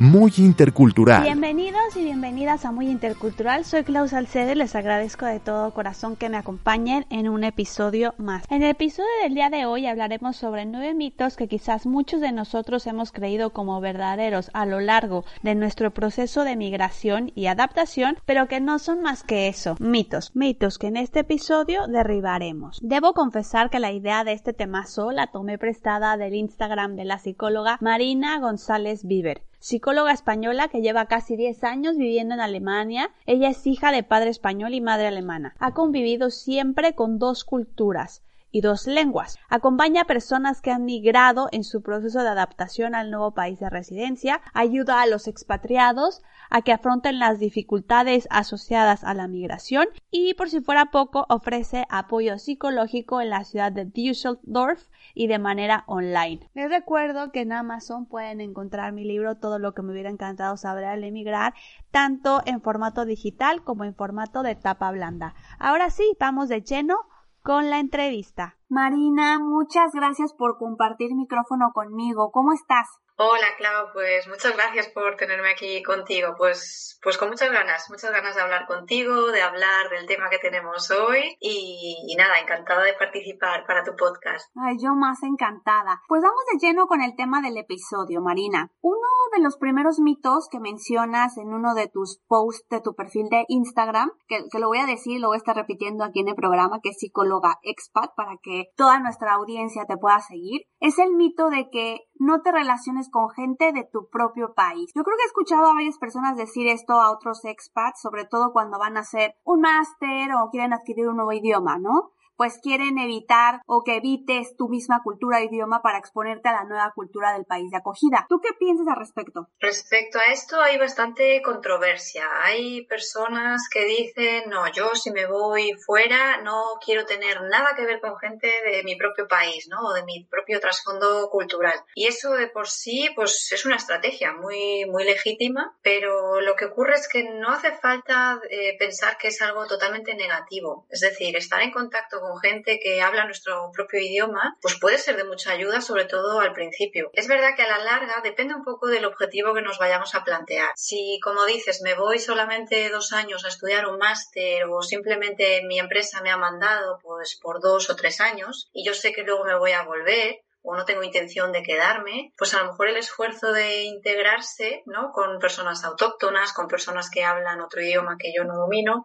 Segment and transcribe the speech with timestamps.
[0.00, 1.24] Muy intercultural.
[1.24, 3.66] Bienvenidos y bienvenidas a Muy Intercultural.
[3.66, 4.54] Soy Klaus Salcede.
[4.54, 8.50] Les agradezco de todo corazón que me acompañen en un episodio más.
[8.50, 12.32] En el episodio del día de hoy hablaremos sobre nueve mitos que quizás muchos de
[12.32, 18.16] nosotros hemos creído como verdaderos a lo largo de nuestro proceso de migración y adaptación,
[18.24, 20.34] pero que no son más que eso, mitos.
[20.34, 22.78] Mitos que en este episodio derribaremos.
[22.80, 27.18] Debo confesar que la idea de este temazo la tomé prestada del Instagram de la
[27.18, 33.10] psicóloga Marina González Bieber psicóloga española que lleva casi 10 años viviendo en Alemania.
[33.26, 35.54] Ella es hija de padre español y madre alemana.
[35.60, 39.38] Ha convivido siempre con dos culturas y dos lenguas.
[39.48, 43.70] Acompaña a personas que han migrado en su proceso de adaptación al nuevo país de
[43.70, 50.34] residencia, ayuda a los expatriados a que afronten las dificultades asociadas a la migración y,
[50.34, 55.84] por si fuera poco, ofrece apoyo psicológico en la ciudad de Düsseldorf y de manera
[55.86, 56.48] online.
[56.54, 60.56] Les recuerdo que en Amazon pueden encontrar mi libro Todo lo que me hubiera encantado
[60.56, 61.54] saber al emigrar,
[61.90, 65.34] tanto en formato digital como en formato de tapa blanda.
[65.58, 66.96] Ahora sí, vamos de lleno
[67.42, 68.59] con la entrevista.
[68.72, 72.30] Marina, muchas gracias por compartir micrófono conmigo.
[72.30, 72.86] ¿Cómo estás?
[73.22, 76.36] Hola, Clau, pues muchas gracias por tenerme aquí contigo.
[76.38, 80.38] Pues, pues con muchas ganas, muchas ganas de hablar contigo, de hablar del tema que
[80.38, 84.50] tenemos hoy y, nada, encantada de participar para tu podcast.
[84.56, 86.00] Ay, yo más encantada.
[86.08, 88.70] Pues vamos de lleno con el tema del episodio, Marina.
[88.80, 88.96] Uno
[89.36, 93.44] de los primeros mitos que mencionas en uno de tus posts de tu perfil de
[93.48, 96.36] Instagram, que, que lo voy a decir, lo voy a estar repitiendo aquí en el
[96.36, 101.14] programa, que es psicóloga expat, para que toda nuestra audiencia te pueda seguir, es el
[101.14, 104.90] mito de que no te relaciones con gente de tu propio país.
[104.94, 108.52] Yo creo que he escuchado a varias personas decir esto a otros expats, sobre todo
[108.52, 112.12] cuando van a hacer un máster o quieren adquirir un nuevo idioma, ¿no?
[112.40, 116.64] Pues quieren evitar o que evites tu misma cultura e idioma para exponerte a la
[116.64, 118.24] nueva cultura del país de acogida.
[118.30, 119.48] ¿Tú qué piensas al respecto?
[119.58, 122.26] Respecto a esto hay bastante controversia.
[122.42, 127.84] Hay personas que dicen, no, yo si me voy fuera no quiero tener nada que
[127.84, 129.76] ver con gente de mi propio país, ¿no?
[129.88, 131.78] O de mi propio trasfondo cultural.
[131.94, 136.64] Y eso de por sí, pues es una estrategia muy, muy legítima, pero lo que
[136.64, 140.86] ocurre es que no hace falta eh, pensar que es algo totalmente negativo.
[140.88, 145.16] Es decir, estar en contacto con gente que habla nuestro propio idioma, pues puede ser
[145.16, 147.10] de mucha ayuda, sobre todo al principio.
[147.14, 150.24] Es verdad que a la larga depende un poco del objetivo que nos vayamos a
[150.24, 150.70] plantear.
[150.76, 155.78] Si, como dices, me voy solamente dos años a estudiar un máster o simplemente mi
[155.78, 159.44] empresa me ha mandado pues por dos o tres años y yo sé que luego
[159.44, 162.96] me voy a volver, o no tengo intención de quedarme, pues a lo mejor el
[162.96, 165.10] esfuerzo de integrarse, ¿no?
[165.12, 169.04] Con personas autóctonas, con personas que hablan otro idioma que yo no domino,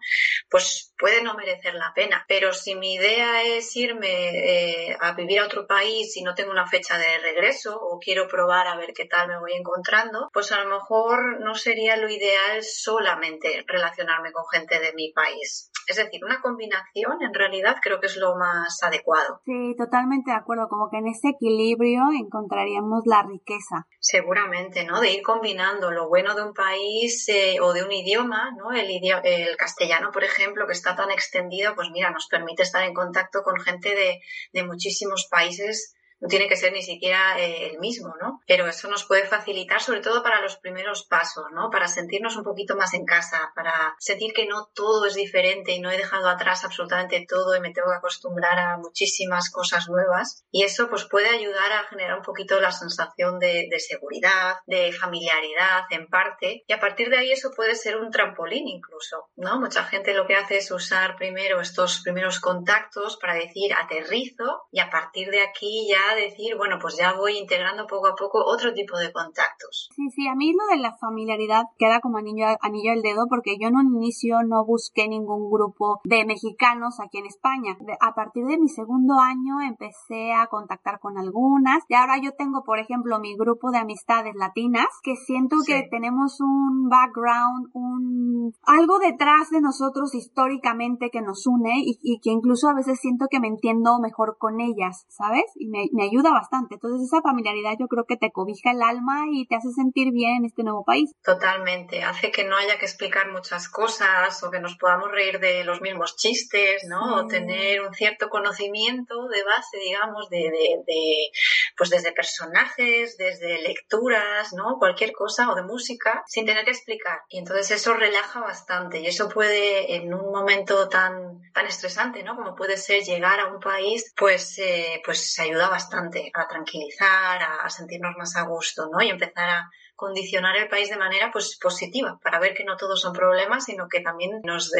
[0.49, 2.25] pues puede no merecer la pena.
[2.27, 6.51] Pero si mi idea es irme eh, a vivir a otro país y no tengo
[6.51, 10.51] una fecha de regreso o quiero probar a ver qué tal me voy encontrando, pues
[10.51, 15.71] a lo mejor no sería lo ideal solamente relacionarme con gente de mi país.
[15.87, 19.41] Es decir, una combinación en realidad creo que es lo más adecuado.
[19.45, 20.67] Sí, totalmente de acuerdo.
[20.67, 23.87] Como que en ese equilibrio encontraríamos la riqueza.
[23.99, 24.99] Seguramente, ¿no?
[24.99, 28.71] De ir combinando lo bueno de un país eh, o de un idioma, ¿no?
[28.71, 28.89] El,
[29.23, 33.43] el castellano, por ejemplo, que está tan extendido, pues mira, nos permite estar en contacto
[33.43, 34.21] con gente de,
[34.53, 38.41] de muchísimos países no tiene que ser ni siquiera eh, el mismo, ¿no?
[38.47, 41.69] Pero eso nos puede facilitar, sobre todo para los primeros pasos, ¿no?
[41.69, 45.79] Para sentirnos un poquito más en casa, para sentir que no todo es diferente y
[45.79, 50.43] no he dejado atrás absolutamente todo y me tengo que acostumbrar a muchísimas cosas nuevas.
[50.51, 54.91] Y eso pues puede ayudar a generar un poquito la sensación de, de seguridad, de
[54.93, 56.63] familiaridad en parte.
[56.67, 59.59] Y a partir de ahí eso puede ser un trampolín incluso, ¿no?
[59.59, 64.79] Mucha gente lo que hace es usar primero estos primeros contactos para decir aterrizo y
[64.79, 68.73] a partir de aquí ya decir, bueno, pues ya voy integrando poco a poco otro
[68.73, 69.89] tipo de contactos.
[69.95, 73.57] Sí, sí, a mí lo de la familiaridad queda como anillo, anillo al dedo porque
[73.59, 77.77] yo en un inicio no busqué ningún grupo de mexicanos aquí en España.
[78.01, 82.63] A partir de mi segundo año empecé a contactar con algunas y ahora yo tengo,
[82.63, 88.99] por ejemplo, mi grupo de amistades latinas que siento que tenemos un background, un algo
[88.99, 93.47] detrás de nosotros históricamente que nos une y, que incluso a veces siento que me
[93.47, 95.45] entiendo mejor con ellas, ¿sabes?
[95.55, 96.75] Y me, me ayuda bastante.
[96.75, 100.37] Entonces esa familiaridad yo creo que te cobija el alma y te hace sentir bien
[100.37, 101.11] en este nuevo país.
[101.23, 102.03] Totalmente.
[102.03, 105.81] Hace que no haya que explicar muchas cosas o que nos podamos reír de los
[105.81, 107.15] mismos chistes, ¿no?
[107.15, 111.31] O tener un cierto conocimiento de base, digamos, de, de, de,
[111.77, 114.77] pues desde personajes, desde lecturas, ¿no?
[114.77, 117.21] Cualquier cosa o de música sin tener que explicar.
[117.29, 122.35] Y entonces eso relaja bastante y eso puede en un momento tan, tan estresante, ¿no?
[122.35, 127.69] Como puede ser llegar a un país, pues, eh, pues ayuda bastante a tranquilizar, a,
[127.69, 129.01] sentirnos más a gusto, ¿no?
[129.01, 132.99] Y empezar a condicionar el país de manera pues positiva para ver que no todos
[132.99, 134.71] son problemas sino que también nos,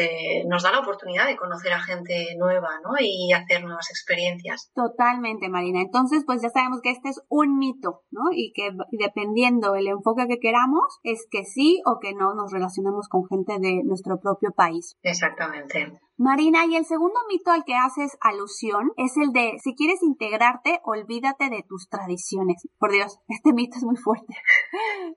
[0.46, 2.92] nos da la oportunidad de conocer a gente nueva ¿no?
[3.00, 8.04] y hacer nuevas experiencias totalmente Marina entonces pues ya sabemos que este es un mito
[8.12, 8.24] ¿no?
[8.34, 13.08] y que dependiendo el enfoque que queramos es que sí o que no nos relacionamos
[13.08, 18.18] con gente de nuestro propio país exactamente Marina, y el segundo mito al que haces
[18.22, 22.68] alusión es el de si quieres integrarte, olvídate de tus tradiciones.
[22.78, 24.34] Por Dios, este mito es muy fuerte.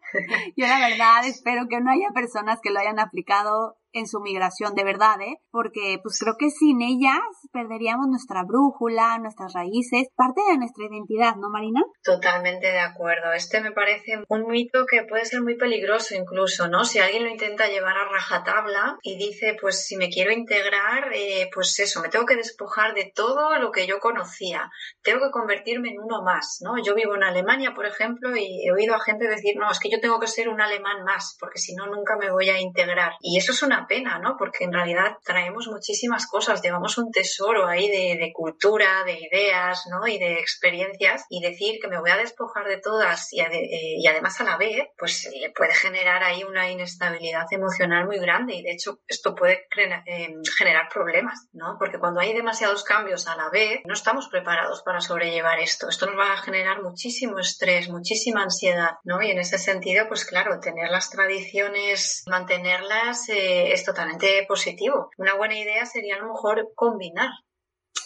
[0.56, 4.74] Yo la verdad espero que no haya personas que lo hayan aplicado en su migración
[4.74, 5.36] de verdad, ¿eh?
[5.50, 7.20] Porque pues creo que sin ellas
[7.52, 11.82] perderíamos nuestra brújula, nuestras raíces, parte de nuestra identidad, ¿no, Marina?
[12.02, 13.32] Totalmente de acuerdo.
[13.32, 16.84] Este me parece un mito que puede ser muy peligroso incluso, ¿no?
[16.84, 21.48] Si alguien lo intenta llevar a rajatabla y dice, pues si me quiero integrar, eh,
[21.52, 24.70] pues eso, me tengo que despojar de todo lo que yo conocía,
[25.02, 26.82] tengo que convertirme en uno más, ¿no?
[26.82, 29.90] Yo vivo en Alemania, por ejemplo, y he oído a gente decir, no, es que
[29.90, 33.12] yo tengo que ser un alemán más, porque si no, nunca me voy a integrar.
[33.20, 34.36] Y eso es una pena, ¿no?
[34.36, 40.06] Porque en realidad traemos muchísimas cosas, llevamos un tesoro ahí de, cultura, de ideas, ¿no?
[40.06, 44.40] Y de experiencias y decir que me voy a despojar de todas y, eh, además
[44.40, 48.72] a la vez, pues eh, puede generar ahí una inestabilidad emocional muy grande y de
[48.72, 51.76] hecho esto puede eh, generar problemas, ¿no?
[51.78, 55.88] Porque cuando hay demasiados cambios a la vez, no estamos preparados para sobrellevar esto.
[55.88, 59.22] Esto nos va a generar muchísimo estrés, muchísima ansiedad, ¿no?
[59.22, 63.28] Y en ese sentido, pues claro, tener las tradiciones, mantenerlas,
[63.72, 65.10] es totalmente positivo.
[65.16, 67.30] Una buena idea sería a lo mejor combinar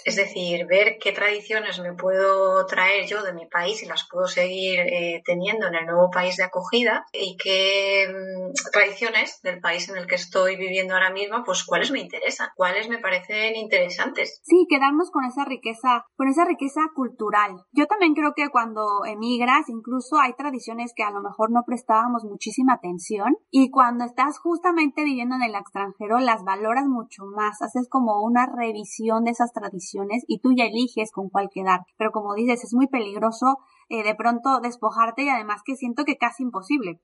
[0.04, 4.26] es decir, ver qué tradiciones me puedo traer yo de mi país y las puedo
[4.26, 9.88] seguir eh, teniendo en el nuevo país de acogida y qué mm, tradiciones del país
[9.88, 14.40] en el que estoy viviendo ahora mismo, pues cuáles me interesan, cuáles me parecen interesantes.
[14.44, 17.64] Sí, quedarnos con esa riqueza, con esa riqueza cultural.
[17.72, 22.24] Yo también creo que cuando emigras, incluso hay tradiciones que a lo mejor no prestábamos
[22.24, 27.88] muchísima atención y cuando estás justamente viviendo en el extranjero las valoras mucho más, haces
[27.88, 29.91] como una revisión de esas tradiciones
[30.26, 31.80] y tú ya eliges con cuál quedar.
[31.96, 33.58] Pero como dices, es muy peligroso
[33.88, 37.00] eh, de pronto despojarte y además que siento que casi imposible.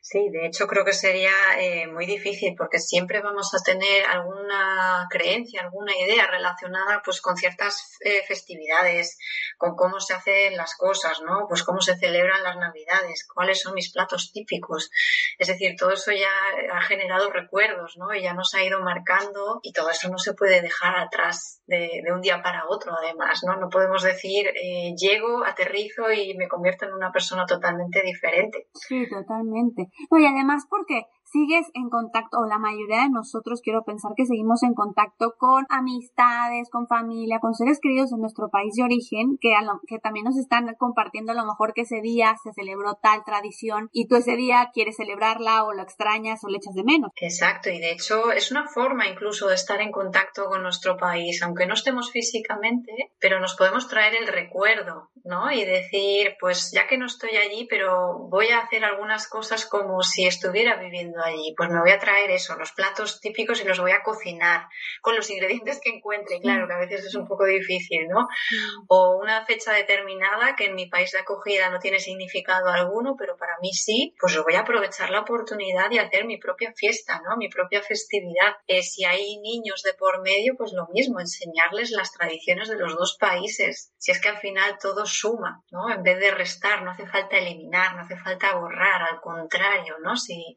[0.00, 5.06] Sí, de hecho creo que sería eh, muy difícil porque siempre vamos a tener alguna
[5.10, 9.18] creencia, alguna idea relacionada pues con ciertas eh, festividades,
[9.56, 11.46] con cómo se hacen las cosas, ¿no?
[11.48, 14.90] Pues cómo se celebran las navidades, cuáles son mis platos típicos.
[15.38, 16.28] Es decir, todo eso ya
[16.72, 18.14] ha generado recuerdos, ¿no?
[18.14, 22.00] Y ya nos ha ido marcando y todo eso no se puede dejar atrás de,
[22.04, 23.56] de un día para otro, además, ¿no?
[23.56, 24.50] No podemos decir
[24.96, 28.68] llego, aterrizo y y me convierto en una persona totalmente diferente.
[28.74, 29.88] Sí, totalmente.
[30.10, 34.26] No, y además porque sigues en contacto, o la mayoría de nosotros quiero pensar que
[34.26, 39.38] seguimos en contacto con amistades, con familia, con seres queridos en nuestro país de origen,
[39.40, 42.52] que, a lo, que también nos están compartiendo a lo mejor que ese día se
[42.52, 46.74] celebró tal tradición y tú ese día quieres celebrarla o lo extrañas o le echas
[46.74, 47.10] de menos.
[47.16, 51.42] Exacto, y de hecho es una forma incluso de estar en contacto con nuestro país,
[51.42, 55.50] aunque no estemos físicamente, pero nos podemos traer el recuerdo, ¿no?
[55.50, 60.02] Y decir, pues ya que no estoy allí, pero voy a hacer algunas cosas como
[60.02, 61.54] si estuviera viviendo allí?
[61.56, 64.68] Pues me voy a traer eso, los platos típicos y los voy a cocinar
[65.00, 66.40] con los ingredientes que encuentre.
[66.40, 68.26] Claro que a veces es un poco difícil, ¿no?
[68.88, 73.36] O una fecha determinada que en mi país de acogida no tiene significado alguno, pero
[73.36, 77.20] para mí sí, pues yo voy a aprovechar la oportunidad de hacer mi propia fiesta,
[77.28, 77.36] ¿no?
[77.36, 78.56] Mi propia festividad.
[78.66, 82.96] Eh, si hay niños de por medio, pues lo mismo, enseñarles las tradiciones de los
[82.96, 83.92] dos países.
[83.98, 85.90] Si es que al final todo suma, ¿no?
[85.90, 90.16] En vez de restar, no hace falta eliminar, no hace falta borrar, al contrario, ¿no?
[90.16, 90.56] Si,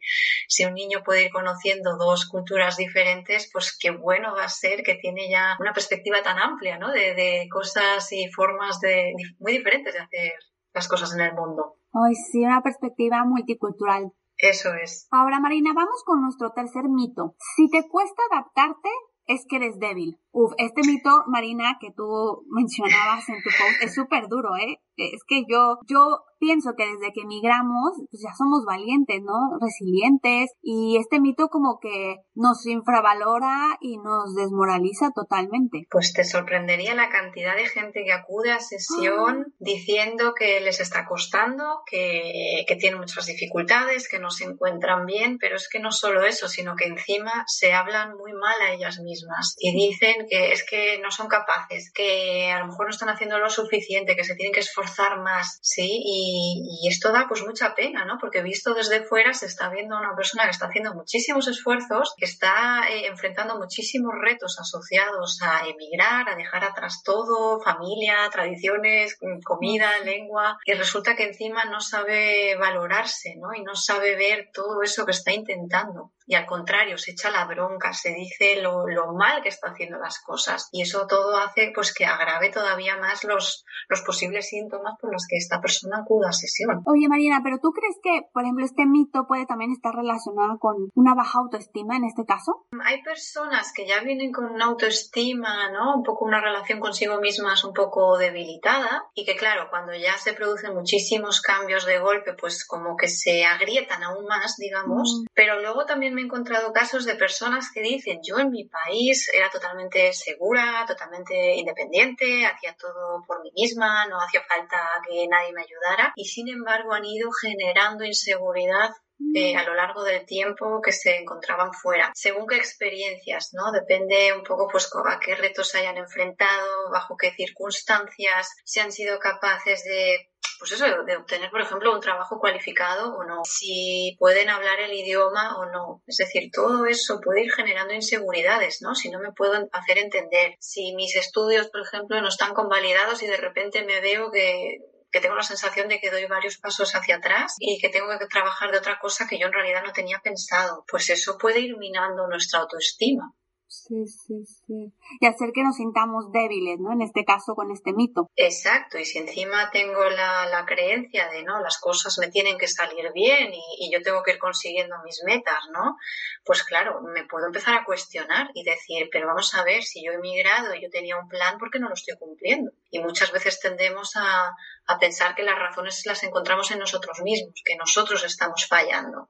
[0.55, 4.83] si un niño puede ir conociendo dos culturas diferentes, pues qué bueno va a ser
[4.83, 6.91] que tiene ya una perspectiva tan amplia, ¿no?
[6.91, 10.31] De, de cosas y formas de, muy diferentes de hacer
[10.73, 11.75] las cosas en el mundo.
[11.91, 14.13] Ay, sí, una perspectiva multicultural.
[14.37, 15.07] Eso es.
[15.11, 17.35] Ahora, Marina, vamos con nuestro tercer mito.
[17.55, 18.89] Si te cuesta adaptarte,
[19.25, 20.19] es que eres débil.
[20.31, 24.79] Uf, este mito, Marina, que tú mencionabas en tu post, es súper duro, ¿eh?
[24.97, 29.57] Es que yo, yo pienso que desde que emigramos, pues ya somos valientes, ¿no?
[29.59, 30.51] Resilientes.
[30.61, 35.87] Y este mito como que nos infravalora y nos desmoraliza totalmente.
[35.89, 39.51] Pues te sorprendería la cantidad de gente que acude a sesión ah.
[39.59, 45.37] diciendo que les está costando, que, que tienen muchas dificultades, que no se encuentran bien,
[45.39, 48.99] pero es que no solo eso, sino que encima se hablan muy mal a ellas
[48.99, 53.09] mismas y dicen que es que no son capaces, que a lo mejor no están
[53.09, 54.84] haciendo lo suficiente, que se tienen que esforzar
[55.21, 56.01] más, ¿sí?
[56.03, 58.17] Y, esto da pues mucha pena, ¿no?
[58.19, 62.13] Porque visto desde fuera se está viendo a una persona que está haciendo muchísimos esfuerzos,
[62.17, 69.17] que está eh, enfrentando muchísimos retos asociados a emigrar, a dejar atrás todo, familia, tradiciones,
[69.43, 73.53] comida, lengua, y resulta que encima no sabe valorarse, ¿no?
[73.53, 77.45] Y no sabe ver todo eso que está intentando y al contrario, se echa la
[77.45, 81.71] bronca, se dice lo, lo, mal que está haciendo las cosas y eso todo hace
[81.73, 86.29] pues que agrave todavía más los, los posibles síntomas por los que esta persona acuda
[86.29, 86.81] a sesión.
[86.85, 90.89] Oye Marina, pero ¿tú crees que, por ejemplo, este mito puede también estar relacionado con
[90.95, 92.65] una baja autoestima en este caso?
[92.83, 95.95] Hay personas que ya vienen con una autoestima, ¿no?
[95.95, 100.33] Un poco una relación consigo mismas un poco debilitada y que claro, cuando ya se
[100.33, 105.27] producen muchísimos cambios de golpe, pues como que se agrietan aún más, digamos, mm.
[105.33, 109.29] pero luego también me he encontrado casos de personas que dicen, yo en mi país
[109.33, 115.53] era totalmente segura, totalmente independiente, hacía todo por mí misma, no hacía falta que nadie
[115.53, 118.91] me ayudara y sin embargo han ido generando inseguridad
[119.33, 122.11] eh, a lo largo del tiempo que se encontraban fuera.
[122.13, 123.71] Según qué experiencias, ¿no?
[123.71, 129.17] Depende un poco pues a qué retos hayan enfrentado, bajo qué circunstancias, si han sido
[129.19, 134.49] capaces de pues eso, de obtener, por ejemplo, un trabajo cualificado o no, si pueden
[134.49, 136.03] hablar el idioma o no.
[136.07, 138.95] Es decir, todo eso puede ir generando inseguridades, ¿no?
[138.95, 143.27] Si no me puedo hacer entender, si mis estudios, por ejemplo, no están convalidados y
[143.27, 144.79] de repente me veo que
[145.15, 148.25] que tengo la sensación de que doy varios pasos hacia atrás y que tengo que
[148.25, 150.83] trabajar de otra cosa que yo en realidad no tenía pensado.
[150.91, 153.33] Pues eso puede ir minando nuestra autoestima.
[153.67, 154.93] Sí, sí, sí.
[155.19, 156.93] Y hacer que nos sintamos débiles, ¿no?
[156.93, 158.29] En este caso, con este mito.
[158.35, 158.97] Exacto.
[158.97, 163.11] Y si encima tengo la, la creencia de, no, las cosas me tienen que salir
[163.13, 165.97] bien y, y, yo tengo que ir consiguiendo mis metas, ¿no?
[166.43, 170.11] Pues claro, me puedo empezar a cuestionar y decir, pero vamos a ver, si yo
[170.11, 172.71] he emigrado y yo tenía un plan, ¿por qué no lo estoy cumpliendo?
[172.89, 174.55] Y muchas veces tendemos a,
[174.87, 179.29] a pensar que las razones las encontramos en nosotros mismos, que nosotros estamos fallando.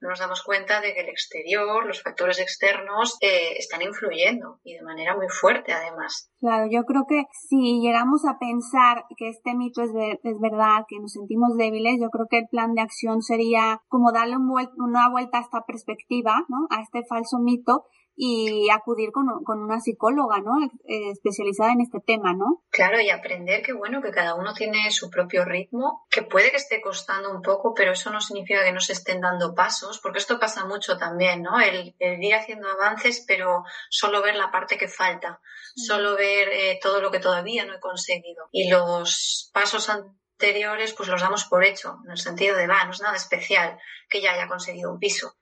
[0.00, 4.74] No nos damos cuenta de que el exterior, los factores externos, eh, están influyendo y
[4.74, 6.30] de manera muy fuerte además.
[6.40, 9.90] Claro, yo creo que si llegamos a pensar que este mito es,
[10.22, 14.12] es verdad, que nos sentimos débiles, yo creo que el plan de acción sería como
[14.12, 16.66] darle una vuelta a esta perspectiva, ¿no?
[16.70, 17.84] A este falso mito
[18.20, 20.58] y acudir con, con una psicóloga, ¿no?
[20.88, 22.64] Eh, especializada en este tema, ¿no?
[22.68, 26.56] Claro, y aprender que, bueno, que cada uno tiene su propio ritmo, que puede que
[26.56, 30.18] esté costando un poco, pero eso no significa que no se estén dando pasos, porque
[30.18, 31.60] esto pasa mucho también, ¿no?
[31.60, 35.40] El, ir haciendo avances, pero solo ver la parte que falta,
[35.76, 38.48] solo ver eh, todo lo que todavía no he conseguido.
[38.50, 42.90] Y los pasos anteriores, pues los damos por hecho, en el sentido de, va, no
[42.90, 43.78] es nada especial
[44.10, 45.36] que ya haya conseguido un piso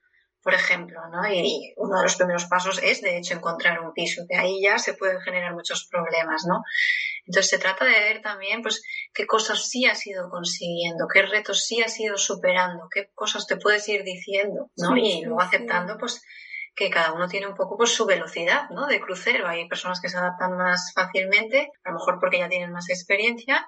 [0.47, 1.29] por ejemplo, ¿no?
[1.29, 4.23] Y uno de los primeros pasos es, de hecho, encontrar un piso.
[4.29, 6.63] De ahí ya se pueden generar muchos problemas, ¿no?
[7.27, 8.81] Entonces se trata de ver también, pues,
[9.13, 13.57] qué cosas sí has ido consiguiendo, qué retos sí has ido superando, qué cosas te
[13.57, 14.97] puedes ir diciendo, ¿no?
[14.97, 16.25] y luego aceptando, pues,
[16.77, 18.87] que cada uno tiene un poco pues su velocidad, ¿no?
[18.87, 19.49] De crucero.
[19.49, 23.67] Hay personas que se adaptan más fácilmente, a lo mejor porque ya tienen más experiencia,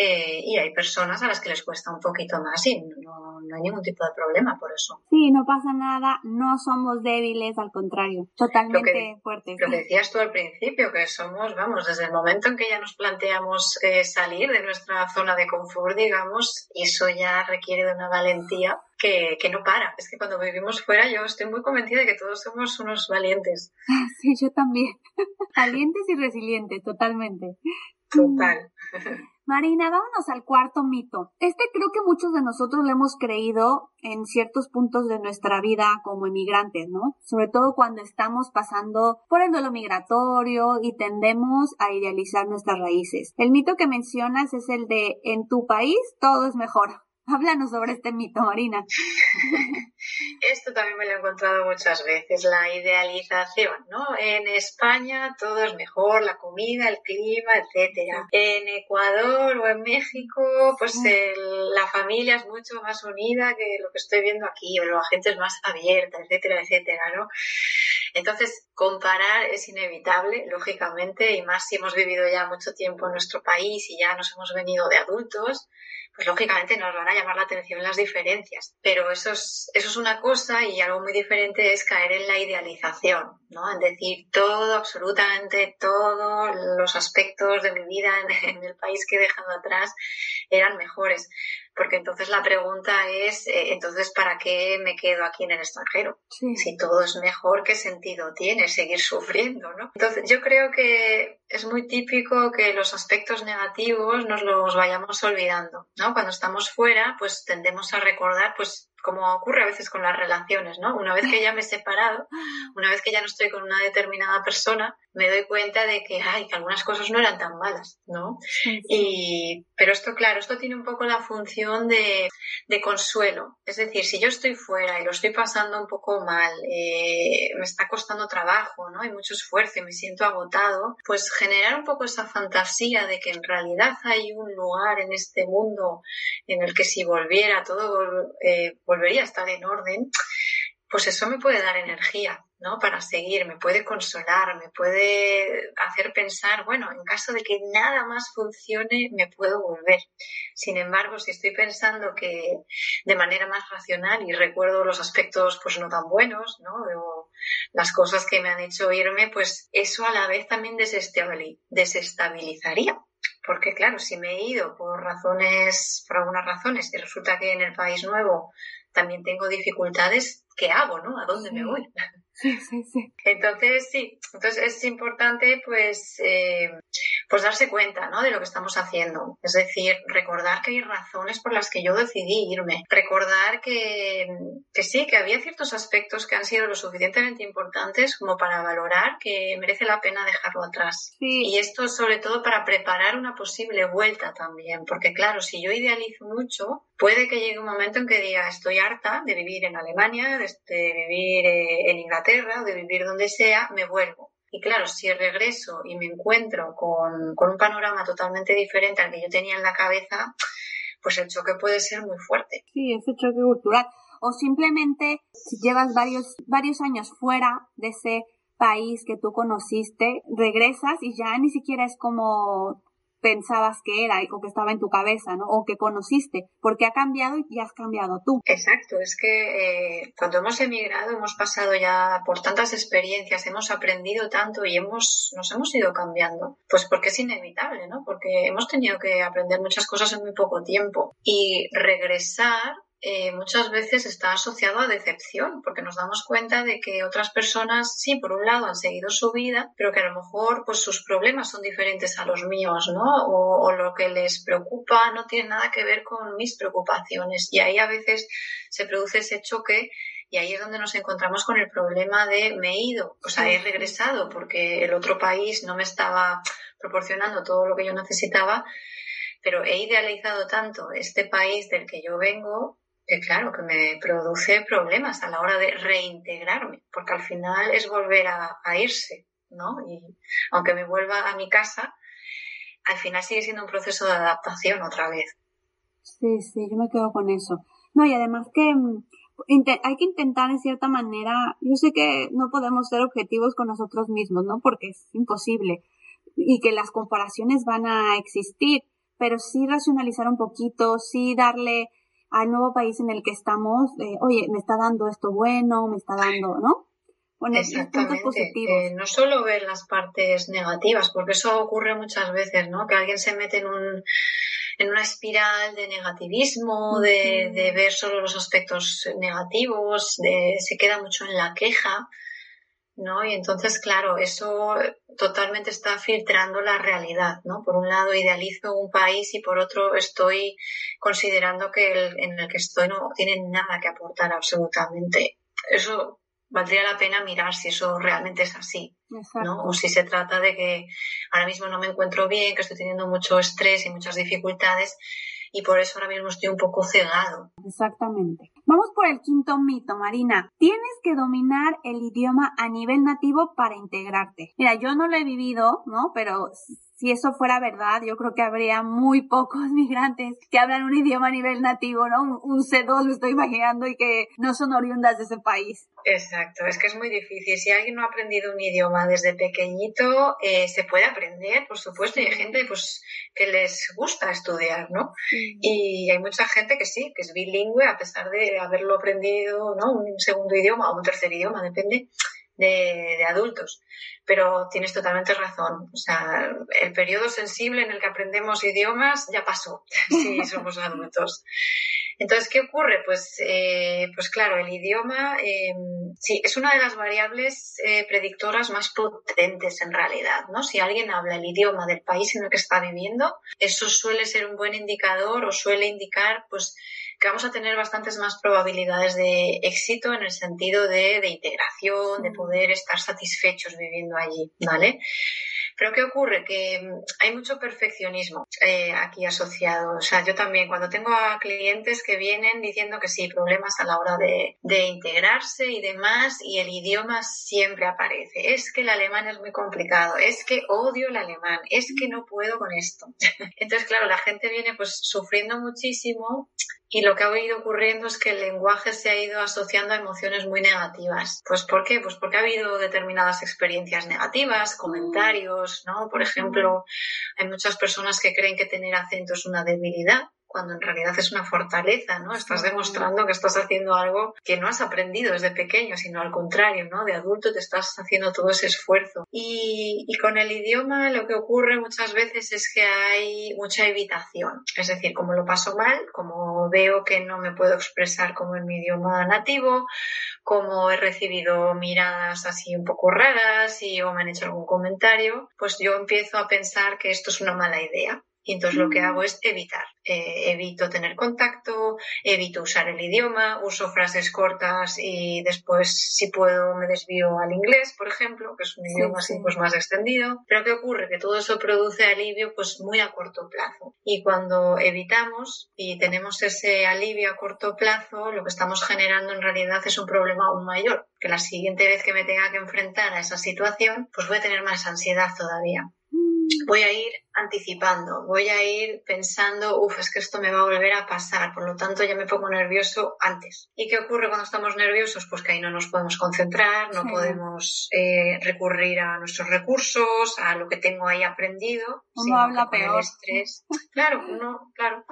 [0.00, 3.56] Eh, y hay personas a las que les cuesta un poquito más y no, no,
[3.56, 5.02] hay ningún tipo de problema por eso.
[5.10, 9.56] Sí, no pasa nada, no somos débiles, al contrario, totalmente fuertes.
[9.58, 12.78] Lo que decías tú al principio, que somos, vamos, desde el momento en que ya
[12.78, 18.08] nos planteamos eh, salir de nuestra zona de confort, digamos, eso ya requiere de una
[18.08, 19.96] valentía que, que, no para.
[19.98, 23.74] Es que cuando vivimos fuera yo estoy muy convencida de que todos somos unos valientes.
[24.20, 24.94] Sí, yo también.
[25.56, 27.56] valientes y resilientes, totalmente.
[28.10, 28.70] Total.
[29.48, 31.32] Marina, vámonos al cuarto mito.
[31.40, 35.86] Este creo que muchos de nosotros lo hemos creído en ciertos puntos de nuestra vida
[36.04, 37.16] como inmigrantes, ¿no?
[37.24, 43.32] Sobre todo cuando estamos pasando por el duelo migratorio y tendemos a idealizar nuestras raíces.
[43.38, 47.07] El mito que mencionas es el de en tu país todo es mejor.
[47.30, 48.82] Háblanos sobre este mito, Marina.
[50.50, 54.06] Esto también me lo he encontrado muchas veces, la idealización, ¿no?
[54.18, 58.26] En España todo es mejor, la comida, el clima, etcétera.
[58.32, 60.94] En Ecuador o en México, pues
[61.74, 65.30] la familia es mucho más unida que lo que estoy viendo aquí, o la gente
[65.30, 67.28] es más abierta, etcétera, etcétera, ¿no?
[68.14, 73.42] Entonces, comparar es inevitable, lógicamente, y más si hemos vivido ya mucho tiempo en nuestro
[73.42, 75.68] país y ya nos hemos venido de adultos,
[76.18, 78.74] pues lógicamente nos van a llamar la atención las diferencias.
[78.82, 82.36] Pero eso es, eso es una cosa y algo muy diferente es caer en la
[82.36, 83.72] idealización, ¿no?
[83.72, 88.10] En decir todo, absolutamente todos los aspectos de mi vida
[88.42, 89.94] en, el país que he dejado atrás
[90.50, 91.28] eran mejores.
[91.72, 96.18] Porque entonces la pregunta es, eh, entonces, ¿para qué me quedo aquí en el extranjero?
[96.28, 99.92] Si todo es mejor, ¿qué sentido tiene seguir sufriendo, no?
[99.94, 105.88] Entonces, yo creo que es muy típico que los aspectos negativos nos los vayamos olvidando,
[105.96, 106.12] ¿no?
[106.12, 110.78] Cuando estamos fuera, pues tendemos a recordar, pues, como ocurre a veces con las relaciones,
[110.78, 110.96] ¿no?
[110.96, 112.28] Una vez que ya me he separado,
[112.74, 116.20] una vez que ya no estoy con una determinada persona, me doy cuenta de que,
[116.22, 118.38] ay, que algunas cosas no eran tan malas, ¿no?
[118.88, 122.28] Y, pero esto, claro, esto tiene un poco la función de,
[122.68, 123.58] de consuelo.
[123.64, 127.64] Es decir, si yo estoy fuera y lo estoy pasando un poco mal, eh, me
[127.64, 129.00] está costando trabajo, ¿no?
[129.00, 133.30] Hay mucho esfuerzo y me siento agotado, pues generar un poco esa fantasía de que
[133.30, 136.02] en realidad hay un lugar en este mundo
[136.46, 137.98] en el que si volviera todo
[138.40, 140.10] eh, volvería a estar en orden,
[140.90, 142.78] pues eso me puede dar energía, ¿no?
[142.78, 148.06] Para seguir, me puede consolar, me puede hacer pensar, bueno, en caso de que nada
[148.06, 150.00] más funcione, me puedo volver.
[150.54, 152.54] Sin embargo, si estoy pensando que
[153.04, 156.70] de manera más racional y recuerdo los aspectos pues no tan buenos, ¿no?
[156.98, 157.28] O
[157.72, 162.98] las cosas que me han hecho irme, pues eso a la vez también desestabilizaría.
[163.46, 167.62] Porque claro, si me he ido por razones, por algunas razones, y resulta que en
[167.62, 168.52] el país nuevo
[168.92, 171.18] también tengo dificultades, ¿qué hago, no?
[171.18, 171.86] ¿A dónde me voy?
[172.32, 173.12] Sí, sí, sí.
[173.24, 176.70] Entonces, sí, entonces es importante pues, eh,
[177.28, 178.22] pues darse cuenta ¿no?
[178.22, 179.38] de lo que estamos haciendo.
[179.42, 182.84] Es decir, recordar que hay razones por las que yo decidí irme.
[182.88, 184.26] Recordar que,
[184.72, 189.16] que sí, que había ciertos aspectos que han sido lo suficientemente importantes como para valorar
[189.20, 191.16] que merece la pena dejarlo atrás.
[191.20, 194.84] Y esto sobre todo para preparar una posible vuelta también.
[194.86, 198.78] Porque claro, si yo idealizo mucho, puede que llegue un momento en que diga estoy
[198.78, 200.46] harta de vivir en Alemania, de,
[201.08, 204.27] vivir eh, en Inglaterra o de vivir donde sea, me vuelvo.
[204.50, 209.20] Y claro, si regreso y me encuentro con, con, un panorama totalmente diferente al que
[209.22, 210.34] yo tenía en la cabeza,
[211.02, 212.64] pues el choque puede ser muy fuerte.
[212.72, 213.86] Sí, ese choque cultural.
[214.20, 218.24] O simplemente si llevas varios, varios años fuera de ese
[218.56, 222.82] país que tú conociste, regresas y ya ni siquiera es como
[223.20, 225.46] pensabas que era o que estaba en tu cabeza, ¿no?
[225.46, 228.40] O que conociste, porque ha cambiado y has cambiado tú.
[228.44, 234.28] Exacto, es que eh, cuando hemos emigrado hemos pasado ya por tantas experiencias, hemos aprendido
[234.28, 238.02] tanto y hemos, nos hemos ido cambiando, pues porque es inevitable, ¿no?
[238.04, 243.70] Porque hemos tenido que aprender muchas cosas en muy poco tiempo y regresar eh, muchas
[243.70, 248.32] veces está asociado a decepción, porque nos damos cuenta de que otras personas, sí, por
[248.32, 251.62] un lado han seguido su vida, pero que a lo mejor pues sus problemas son
[251.62, 253.04] diferentes a los míos, ¿no?
[253.28, 257.48] O, lo que les preocupa no tiene nada que ver con mis preocupaciones.
[257.52, 258.26] Y ahí a veces
[258.68, 259.90] se produce ese choque
[260.28, 263.48] y ahí es donde nos encontramos con el problema de me he ido, o sea,
[263.50, 266.42] he regresado porque el otro país no me estaba
[266.80, 268.64] proporcionando todo lo que yo necesitaba,
[269.40, 274.66] pero he idealizado tanto este país del que yo vengo que claro, que me produce
[274.68, 279.78] problemas a la hora de reintegrarme, porque al final es volver a, irse, ¿no?
[279.88, 280.14] Y
[280.50, 281.94] aunque me vuelva a mi casa,
[282.84, 285.38] al final sigue siendo un proceso de adaptación otra vez.
[286.02, 287.64] Sí, sí, yo me quedo con eso.
[287.94, 289.02] No, y además que mm,
[289.82, 294.10] hay que intentar en cierta manera, yo sé que no podemos ser objetivos con nosotros
[294.10, 294.60] mismos, ¿no?
[294.60, 295.82] Porque es imposible
[296.36, 298.82] y que las comparaciones van a existir,
[299.16, 301.88] pero sí racionalizar un poquito, sí darle
[302.30, 306.14] al nuevo país en el que estamos, oye, me está dando esto bueno, me está
[306.16, 306.88] dando, ¿no?
[307.52, 308.52] Exactamente.
[308.54, 312.86] Eh, no solo ver las partes negativas, porque eso ocurre muchas veces, ¿no?
[312.86, 314.02] Que alguien se mete en un
[314.80, 321.02] en una espiral de negativismo, de, de ver solo los aspectos negativos, de, se queda
[321.02, 322.08] mucho en la queja,
[322.98, 323.24] ¿no?
[323.24, 324.74] Y entonces, claro, eso
[325.16, 327.62] totalmente está filtrando la realidad, ¿no?
[327.64, 330.56] Por un lado idealizo un país y por otro estoy
[330.98, 335.38] considerando que el en el que estoy no tiene nada que aportar absolutamente.
[335.70, 338.96] Eso valdría la pena mirar si eso realmente es así,
[339.34, 339.64] ¿no?
[339.64, 340.86] O si se trata de que
[341.30, 344.96] ahora mismo no me encuentro bien, que estoy teniendo mucho estrés y muchas dificultades
[345.52, 347.50] y por eso ahora mismo estoy un poco cegado.
[347.64, 348.50] Exactamente.
[348.66, 350.52] Vamos por el quinto mito, Marina.
[350.58, 354.54] Tienes que dominar el idioma a nivel nativo para integrarte.
[354.58, 356.12] Mira, yo no lo he vivido, ¿no?
[356.14, 356.50] Pero
[356.98, 361.28] si eso fuera verdad, yo creo que habría muy pocos migrantes que hablan un idioma
[361.28, 362.40] a nivel nativo, ¿no?
[362.42, 365.88] Un, C2 lo estoy imaginando y que no son oriundas de ese país.
[366.04, 367.56] Exacto, es que es muy difícil.
[367.56, 372.20] Si alguien no ha aprendido un idioma desde pequeñito, eh, se puede aprender, por supuesto,
[372.20, 373.00] y hay gente pues,
[373.34, 375.12] que les gusta estudiar, ¿no?
[375.60, 379.92] Y hay mucha gente que sí, que es bilingüe a pesar de haberlo aprendido, ¿no?
[379.92, 382.08] Un segundo idioma o un tercer idioma, depende
[382.58, 383.80] de, adultos.
[384.26, 385.88] Pero tienes totalmente razón.
[385.92, 386.50] O sea,
[386.82, 391.44] el periodo sensible en el que aprendemos idiomas ya pasó, si somos adultos.
[392.20, 393.02] Entonces, ¿qué ocurre?
[393.06, 395.72] Pues, eh, pues claro, el idioma eh,
[396.18, 400.64] sí, es una de las variables eh, predictoras más potentes en realidad, ¿no?
[400.64, 404.46] Si alguien habla el idioma del país en el que está viviendo, eso suele ser
[404.46, 406.74] un buen indicador o suele indicar, pues,
[407.18, 412.22] que vamos a tener bastantes más probabilidades de éxito en el sentido de, de integración,
[412.22, 414.98] de poder estar satisfechos viviendo allí, ¿vale?
[415.78, 416.44] Pero ¿qué ocurre?
[416.44, 419.96] Que mm, hay mucho perfeccionismo eh, aquí asociado.
[419.96, 423.84] O sea, yo también cuando tengo a clientes que vienen diciendo que sí, problemas a
[423.84, 428.52] la hora de, de integrarse y demás, y el idioma siempre aparece.
[428.52, 432.26] Es que el alemán es muy complicado, es que odio el alemán, es que no
[432.26, 433.06] puedo con esto.
[433.56, 436.50] Entonces, claro, la gente viene pues sufriendo muchísimo
[436.90, 439.98] y lo que ha ido ocurriendo es que el lenguaje se ha ido asociando a
[439.98, 441.42] emociones muy negativas.
[441.46, 442.00] Pues ¿por qué?
[442.00, 446.08] Pues porque ha habido determinadas experiencias negativas, comentarios, ¿no?
[446.10, 446.84] Por ejemplo,
[447.36, 451.30] hay muchas personas que creen que tener acento es una debilidad cuando en realidad es
[451.30, 452.34] una fortaleza, ¿no?
[452.34, 456.88] Estás demostrando que estás haciendo algo que no has aprendido desde pequeño, sino al contrario,
[456.90, 457.04] ¿no?
[457.04, 459.26] De adulto te estás haciendo todo ese esfuerzo.
[459.30, 464.62] Y, y con el idioma lo que ocurre muchas veces es que hay mucha evitación.
[464.74, 468.64] Es decir, como lo paso mal, como veo que no me puedo expresar como en
[468.64, 469.86] mi idioma nativo,
[470.42, 475.50] como he recibido miradas así un poco raras y o me han hecho algún comentario,
[475.58, 479.00] pues yo empiezo a pensar que esto es una mala idea y entonces lo que
[479.00, 479.84] hago es evitar.
[480.02, 486.74] Eh, evito tener contacto, evito usar el idioma, uso frases cortas y después, si puedo,
[486.76, 490.38] me desvío al inglés, por ejemplo, que es un idioma así pues más extendido.
[490.48, 491.10] Pero ¿qué ocurre?
[491.10, 493.94] Que todo eso produce alivio pues muy a corto plazo.
[494.02, 499.42] Y cuando evitamos y tenemos ese alivio a corto plazo, lo que estamos generando en
[499.42, 501.06] realidad es un problema aún mayor.
[501.20, 504.42] Que la siguiente vez que me tenga que enfrentar a esa situación, pues voy a
[504.42, 505.92] tener más ansiedad todavía
[506.66, 510.64] voy a ir anticipando, voy a ir pensando, uff, es que esto me va a
[510.64, 513.70] volver a pasar, por lo tanto ya me pongo nervioso antes.
[513.76, 515.26] ¿Y qué ocurre cuando estamos nerviosos?
[515.30, 520.56] Pues que ahí no nos podemos concentrar, no podemos eh, recurrir a nuestros recursos, a
[520.56, 522.04] lo que tengo ahí aprendido.
[522.14, 523.00] Uno habla peor.
[523.00, 523.64] estrés.
[523.92, 525.04] Claro, uno, claro.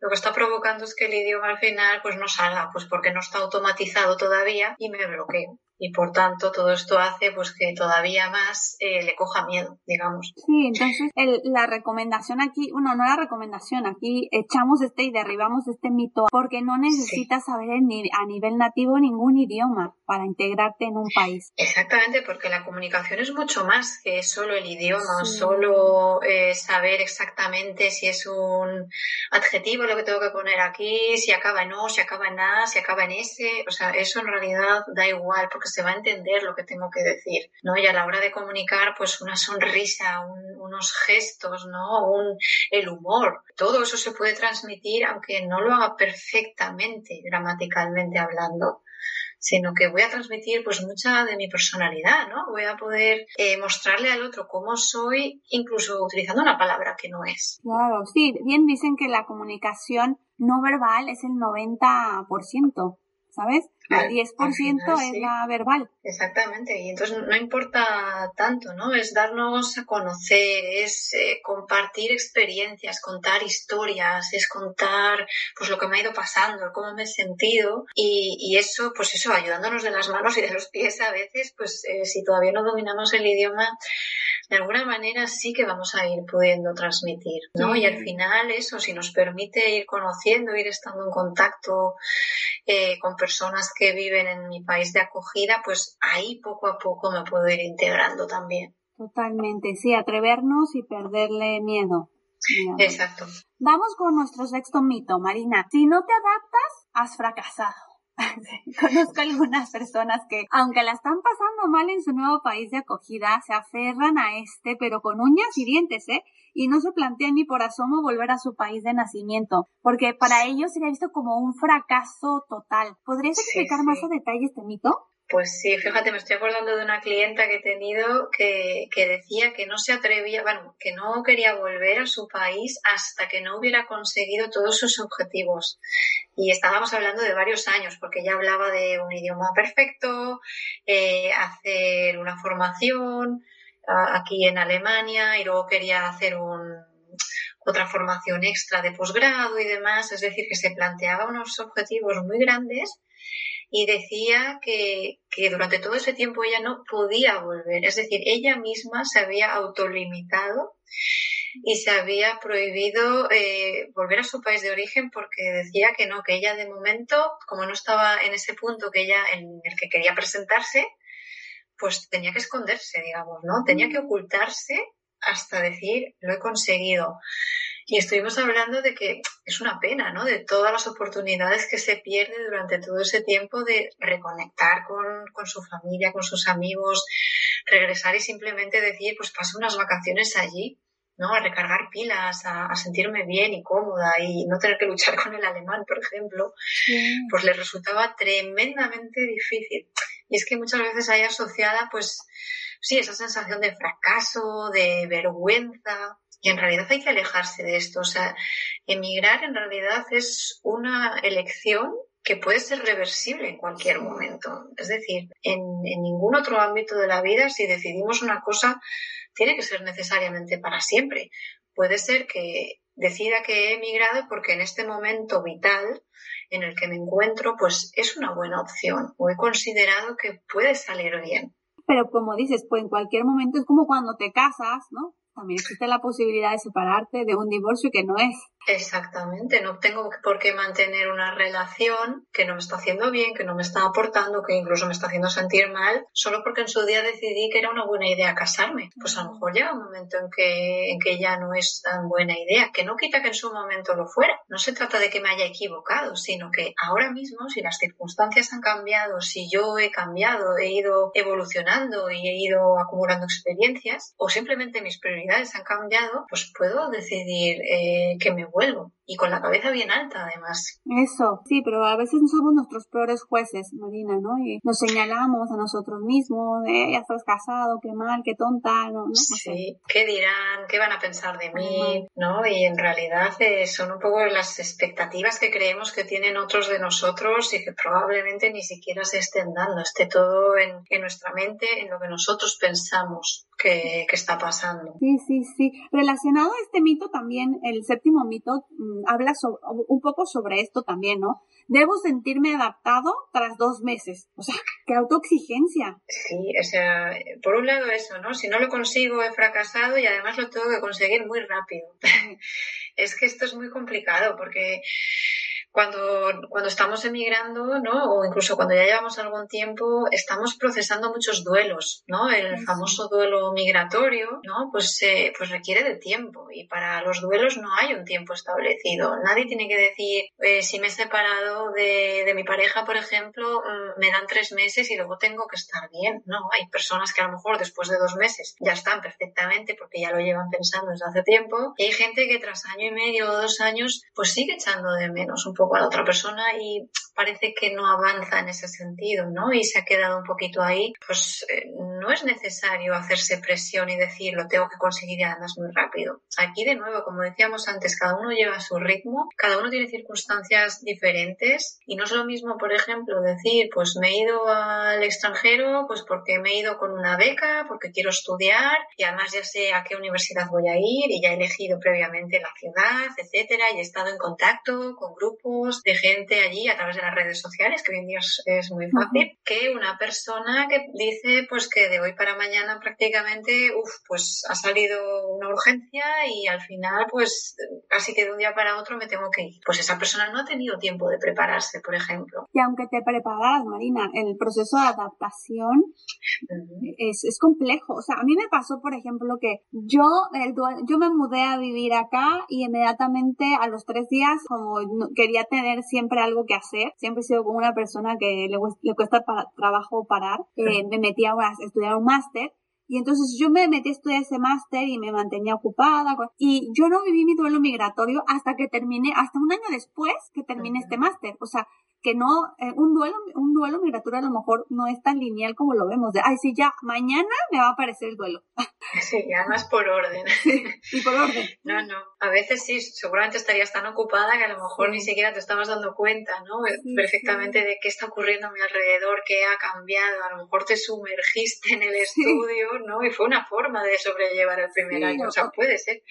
[0.00, 3.12] Lo que está provocando es que el idioma al final pues no salga, pues porque
[3.12, 7.72] no está automatizado todavía y me bloqueo y por tanto todo esto hace pues que
[7.74, 10.32] todavía más eh, le coja miedo, digamos.
[10.36, 15.68] Sí, entonces el, la recomendación aquí, bueno, no la recomendación, aquí echamos este y derribamos
[15.68, 21.08] este mito porque no necesitas saber a nivel nativo ningún idioma para integrarte en un
[21.14, 21.52] país.
[21.56, 27.90] Exactamente, porque la comunicación es mucho más que solo el idioma, solo eh, saber exactamente
[27.90, 28.88] si es un
[29.30, 32.66] adjetivo lo que tengo que poner aquí, si acaba en o, si acaba en a,
[32.66, 35.96] si acaba en s, o sea, eso en realidad da igual porque se va a
[35.96, 37.76] entender lo que tengo que decir, ¿no?
[37.76, 40.20] Y a la hora de comunicar, pues una sonrisa,
[40.58, 42.10] unos gestos, ¿no?
[42.10, 42.36] Un,
[42.70, 48.82] el humor, todo eso se puede transmitir aunque no lo haga perfectamente, gramaticalmente hablando
[49.38, 52.50] sino que voy a transmitir pues mucha de mi personalidad, ¿no?
[52.50, 57.24] Voy a poder eh, mostrarle al otro cómo soy, incluso utilizando una palabra que no
[57.24, 57.60] es.
[57.62, 62.98] Claro, sí, bien dicen que la comunicación no verbal es el 90%.
[63.38, 63.70] ¿Sabes?
[63.88, 65.88] El 10% es la verbal.
[66.02, 68.94] Exactamente, y entonces no importa tanto, ¿no?
[68.94, 75.88] Es darnos a conocer, es eh, compartir experiencias, contar historias, es contar pues lo que
[75.88, 79.90] me ha ido pasando, cómo me he sentido y, y eso, pues eso, ayudándonos de
[79.90, 83.26] las manos y de los pies a veces, pues eh, si todavía no dominamos el
[83.26, 83.70] idioma,
[84.48, 87.76] de alguna manera sí que vamos a ir pudiendo transmitir, ¿no?
[87.76, 91.94] Y al final eso, si nos permite ir conociendo, ir estando en contacto
[92.66, 97.10] eh, con personas que viven en mi país de acogida, pues ahí poco a poco
[97.10, 98.74] me puedo ir integrando también.
[98.96, 102.10] Totalmente, sí, atrevernos y perderle miedo.
[102.78, 103.26] Exacto.
[103.58, 105.66] Vamos con nuestro sexto mito, Marina.
[105.70, 107.87] Si no te adaptas, has fracasado.
[108.80, 113.40] Conozco algunas personas que, aunque la están pasando mal en su nuevo país de acogida,
[113.46, 116.22] se aferran a este, pero con uñas y dientes, ¿eh?
[116.54, 120.44] Y no se plantean ni por asomo volver a su país de nacimiento, porque para
[120.44, 122.96] ellos sería visto como un fracaso total.
[123.04, 125.07] ¿Podrías explicar más a detalle este mito?
[125.30, 129.52] Pues sí, fíjate, me estoy acordando de una clienta que he tenido que, que, decía
[129.52, 133.58] que no se atrevía, bueno, que no quería volver a su país hasta que no
[133.58, 135.78] hubiera conseguido todos sus objetivos.
[136.34, 140.40] Y estábamos hablando de varios años, porque ella hablaba de un idioma perfecto,
[140.86, 143.44] eh, hacer una formación
[143.86, 146.74] aquí en Alemania y luego quería hacer un,
[147.68, 150.12] otra formación extra de posgrado y demás.
[150.12, 153.00] Es decir, que se planteaba unos objetivos muy grandes
[153.70, 157.84] y decía que, que, durante todo ese tiempo ella no podía volver.
[157.84, 160.78] Es decir, ella misma se había autolimitado
[161.64, 166.22] y se había prohibido eh, volver a su país de origen porque decía que no,
[166.22, 169.88] que ella de momento, como no estaba en ese punto que ella en el que
[169.88, 170.86] quería presentarse,
[171.76, 173.64] pues tenía que esconderse, digamos, ¿no?
[173.64, 174.82] Tenía que ocultarse
[175.20, 177.18] hasta decir, lo he conseguido.
[177.90, 180.26] Y estuvimos hablando de que es una pena, ¿no?
[180.26, 185.62] De todas las oportunidades que se pierde durante todo ese tiempo de reconectar con, su
[185.62, 187.06] familia, con sus amigos,
[187.64, 190.78] regresar y simplemente decir, pues paso unas vacaciones allí,
[191.16, 191.32] ¿no?
[191.32, 195.42] A recargar pilas, a, sentirme bien y cómoda y no tener que luchar con el
[195.46, 196.52] alemán, por ejemplo,
[197.30, 199.88] pues le resultaba tremendamente difícil.
[200.28, 202.20] Y es que muchas veces hay asociada, pues,
[202.82, 208.00] sí, esa sensación de fracaso, de vergüenza, y en realidad hay que alejarse de esto.
[208.00, 208.36] O sea,
[208.86, 214.50] emigrar en realidad es una elección que puede ser reversible en cualquier momento.
[214.76, 218.80] Es decir, en, ningún otro ámbito de la vida, si decidimos una cosa,
[219.34, 221.30] tiene que ser necesariamente para siempre.
[221.74, 226.02] Puede ser que decida que he emigrado porque en este momento vital
[226.50, 230.74] en el que me encuentro, pues es una buena opción o he considerado que puede
[230.74, 231.54] salir bien.
[231.86, 235.14] Pero como dices, pues en cualquier momento es como cuando te casas, ¿no?
[235.38, 238.34] También existe la posibilidad de separarte de un divorcio que no es.
[238.66, 243.44] Exactamente, no tengo por qué mantener una relación que no me está haciendo bien, que
[243.44, 246.84] no me está aportando, que incluso me está haciendo sentir mal, solo porque en su
[246.84, 248.90] día decidí que era una buena idea casarme.
[249.00, 252.08] Pues a lo mejor llega un momento en que, en que ya no es tan
[252.08, 254.38] buena idea, que no quita que en su momento lo fuera.
[254.48, 258.52] No se trata de que me haya equivocado, sino que ahora mismo, si las circunstancias
[258.52, 264.28] han cambiado, si yo he cambiado, he ido evolucionando y he ido acumulando experiencias, o
[264.28, 269.40] simplemente mis prioridades han cambiado, pues puedo decidir eh, que me vuelvo y con la
[269.40, 270.80] cabeza bien alta además.
[270.84, 274.36] Eso, sí, pero a veces somos nuestros peores jueces, Marina, ¿no?
[274.44, 279.06] Y nos señalamos a nosotros mismos, de, ya estás casado, qué mal, qué tonta, ¿no?
[279.14, 280.66] sí, ¿qué dirán?
[280.68, 282.06] ¿Qué van a pensar de mí?
[282.16, 282.46] ¿No?
[282.46, 286.78] Y en realidad eh, son un poco las expectativas que creemos que tienen otros de
[286.78, 291.66] nosotros y que probablemente ni siquiera se estén dando, esté todo en, en nuestra mente,
[291.80, 294.94] en lo que nosotros pensamos que, que está pasando.
[295.00, 295.72] Sí, sí, sí.
[295.90, 299.32] Relacionado a este mito también, el séptimo mito, mm, habla
[299.88, 301.42] un poco sobre esto también, ¿no?
[301.66, 304.28] Debo sentirme adaptado tras dos meses.
[304.36, 304.54] O sea,
[304.86, 305.98] qué autoexigencia.
[306.06, 307.10] Sí, o sea,
[307.42, 308.32] por un lado eso, ¿no?
[308.32, 311.88] Si no lo consigo, he fracasado y además lo tengo que conseguir muy rápido.
[312.96, 314.82] es que esto es muy complicado porque
[315.78, 318.12] cuando, cuando estamos emigrando, ¿no?
[318.12, 322.30] O incluso cuando ya llevamos algún tiempo, estamos procesando muchos duelos, ¿no?
[322.30, 324.70] El famoso duelo migratorio, ¿no?
[324.72, 329.18] Pues, eh, pues requiere de tiempo y para los duelos no hay un tiempo establecido.
[329.22, 333.60] Nadie tiene que decir, eh, si me he separado de, de mi pareja, por ejemplo,
[333.60, 336.38] mm, me dan tres meses y luego tengo que estar bien, ¿no?
[336.58, 340.10] Hay personas que a lo mejor después de dos meses ya están perfectamente porque ya
[340.10, 343.36] lo llevan pensando desde hace tiempo y hay gente que tras año y medio o
[343.42, 347.72] dos años pues sigue echando de menos un poco la otra persona y parece que
[347.74, 349.52] no avanza en ese sentido, ¿no?
[349.52, 353.96] Y se ha quedado un poquito ahí, pues eh, no es necesario hacerse presión y
[353.96, 356.22] decir lo tengo que conseguir además muy rápido.
[356.38, 360.84] Aquí de nuevo, como decíamos antes, cada uno lleva su ritmo, cada uno tiene circunstancias
[360.84, 365.86] diferentes y no es lo mismo, por ejemplo, decir, pues me he ido al extranjero,
[365.88, 369.72] pues porque me he ido con una beca, porque quiero estudiar y además ya sé
[369.72, 373.78] a qué universidad voy a ir y ya he elegido previamente la ciudad, etcétera, y
[373.78, 377.82] he estado en contacto con grupos de gente allí a través de las redes sociales,
[377.82, 382.00] que hoy en día es, muy fácil, que una persona que dice pues que de
[382.00, 387.56] hoy para mañana prácticamente, uff, pues ha salido una urgencia y al final pues
[387.88, 389.60] casi que de un día para otro me tengo que ir.
[389.64, 392.46] Pues esa persona no ha tenido tiempo de prepararse, por ejemplo.
[392.52, 395.94] Y aunque te preparas, Marina, el proceso de adaptación
[396.98, 397.94] es, es complejo.
[397.94, 400.54] O sea, a mí me pasó, por ejemplo, que yo, el,
[400.88, 404.78] yo me mudé a vivir acá y inmediatamente a los tres días, como
[405.14, 408.94] quería tener siempre algo que hacer, siempre he sido como una persona que le, le
[408.94, 409.24] cuesta
[409.56, 411.34] trabajo parar, eh, me metí a,
[411.64, 412.52] estudiar un máster
[412.88, 416.16] y entonces yo me metí a estudiar ese máster y me mantenía ocupada.
[416.38, 420.42] Y yo no viví mi duelo migratorio hasta que terminé, hasta un año después que
[420.42, 421.36] terminé este máster.
[421.38, 421.68] O sea,
[422.02, 425.54] que no, eh, un duelo, un duelo migratorio a lo mejor no es tan lineal
[425.54, 428.42] como lo vemos, de, ay, sí, ya, mañana me va a aparecer el duelo.
[429.02, 430.24] Sí, además por orden.
[430.92, 431.46] y por orden.
[431.62, 435.32] No, no, a veces sí, seguramente estarías tan ocupada que a lo mejor ni siquiera
[435.32, 436.60] te estabas dando cuenta, ¿no?
[436.96, 440.76] Perfectamente de qué está ocurriendo a mi alrededor, qué ha cambiado, a lo mejor te
[440.76, 443.02] sumergiste en el estudio, ¿no?
[443.04, 446.02] Y fue una forma de sobrellevar el primer año, o sea, puede ser.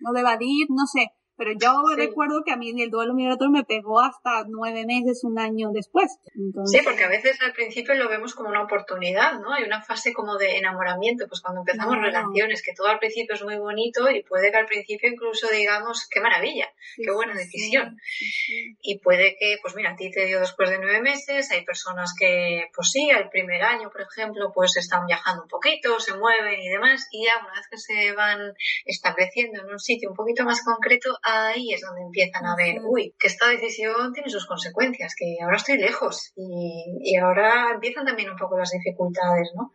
[0.00, 3.64] No de evadir, no sé, pero yo recuerdo que a mí el duelo migratorio me
[3.64, 6.18] pegó hasta nueve meses, un año después.
[6.66, 9.54] Sí, porque a veces al principio lo vemos como una oportunidad, ¿no?
[9.54, 13.42] Hay una fase como de enamoramiento, pues cuando empezamos relaciones, que todo al principio es
[13.42, 17.96] muy bonito y puede que al principio incluso digamos, qué maravilla, qué buena decisión.
[18.82, 22.12] Y puede que, pues mira, a ti te dio después de nueve meses, hay personas
[22.18, 26.60] que, pues sí, al primer año, por ejemplo, pues están viajando un poquito, se mueven
[26.60, 28.52] y demás, y ya una vez que se van
[28.84, 33.14] estableciendo en un sitio un poquito más concreto, ahí es donde empiezan a ver, uy,
[33.18, 38.30] que esta decisión tiene sus consecuencias, que ahora estoy lejos y, y ahora empiezan también
[38.30, 39.72] un poco las dificultades, ¿no?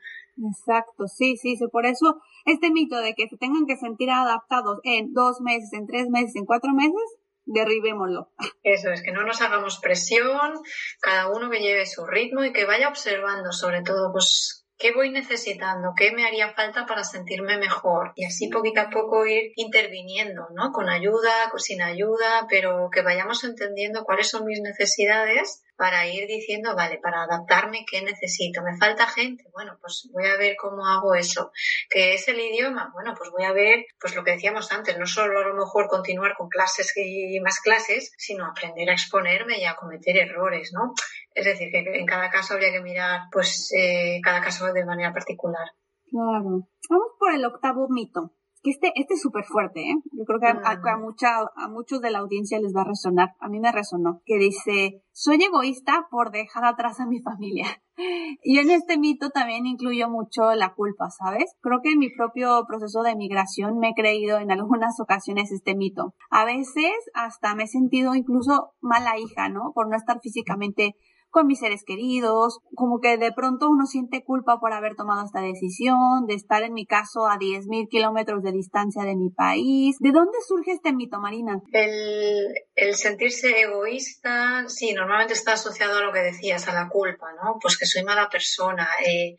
[0.49, 4.79] Exacto, sí, sí, sí, por eso este mito de que se tengan que sentir adaptados
[4.83, 8.31] en dos meses, en tres meses, en cuatro meses, derribémoslo.
[8.63, 10.53] Eso es, que no nos hagamos presión,
[10.99, 15.09] cada uno que lleve su ritmo y que vaya observando sobre todo pues ¿Qué voy
[15.09, 15.93] necesitando?
[15.95, 18.11] ¿Qué me haría falta para sentirme mejor?
[18.15, 20.71] Y así poquito a poco ir interviniendo, ¿no?
[20.73, 26.75] Con ayuda, sin ayuda, pero que vayamos entendiendo cuáles son mis necesidades para ir diciendo,
[26.75, 28.61] vale, para adaptarme, ¿qué necesito?
[28.61, 29.45] ¿Me falta gente?
[29.53, 31.51] Bueno, pues voy a ver cómo hago eso.
[31.89, 32.91] ¿Qué es el idioma?
[32.93, 35.87] Bueno, pues voy a ver, pues lo que decíamos antes, no solo a lo mejor
[35.87, 40.93] continuar con clases y más clases, sino aprender a exponerme y a cometer errores, ¿no?
[41.35, 45.13] Es decir, que en cada caso habría que mirar, pues, eh, cada caso de manera
[45.13, 45.67] particular.
[46.09, 46.69] Claro.
[46.89, 48.31] Vamos por el octavo mito.
[48.63, 49.95] Que este, este es súper fuerte, ¿eh?
[50.13, 51.01] Yo creo que a, a, mm.
[51.01, 53.35] mucha, a muchos de la audiencia les va a resonar.
[53.39, 54.21] A mí me resonó.
[54.25, 57.67] Que dice, soy egoísta por dejar atrás a mi familia.
[58.43, 61.55] Y en este mito también incluyo mucho la culpa, ¿sabes?
[61.61, 65.75] Creo que en mi propio proceso de migración me he creído en algunas ocasiones este
[65.75, 66.13] mito.
[66.29, 69.71] A veces hasta me he sentido incluso mala hija, ¿no?
[69.73, 70.97] Por no estar físicamente
[71.35, 75.41] con mis seres queridos, como que de pronto uno siente culpa por haber tomado esta
[75.41, 79.97] decisión, de estar en mi caso a 10.000 kilómetros de distancia de mi país.
[79.99, 81.59] ¿De dónde surge este mito, Marina?
[81.73, 87.59] El, sentirse egoísta, sí, normalmente está asociado a lo que decías, a la culpa, ¿no?
[87.61, 88.87] Pues que soy mala persona.
[89.05, 89.35] Eh,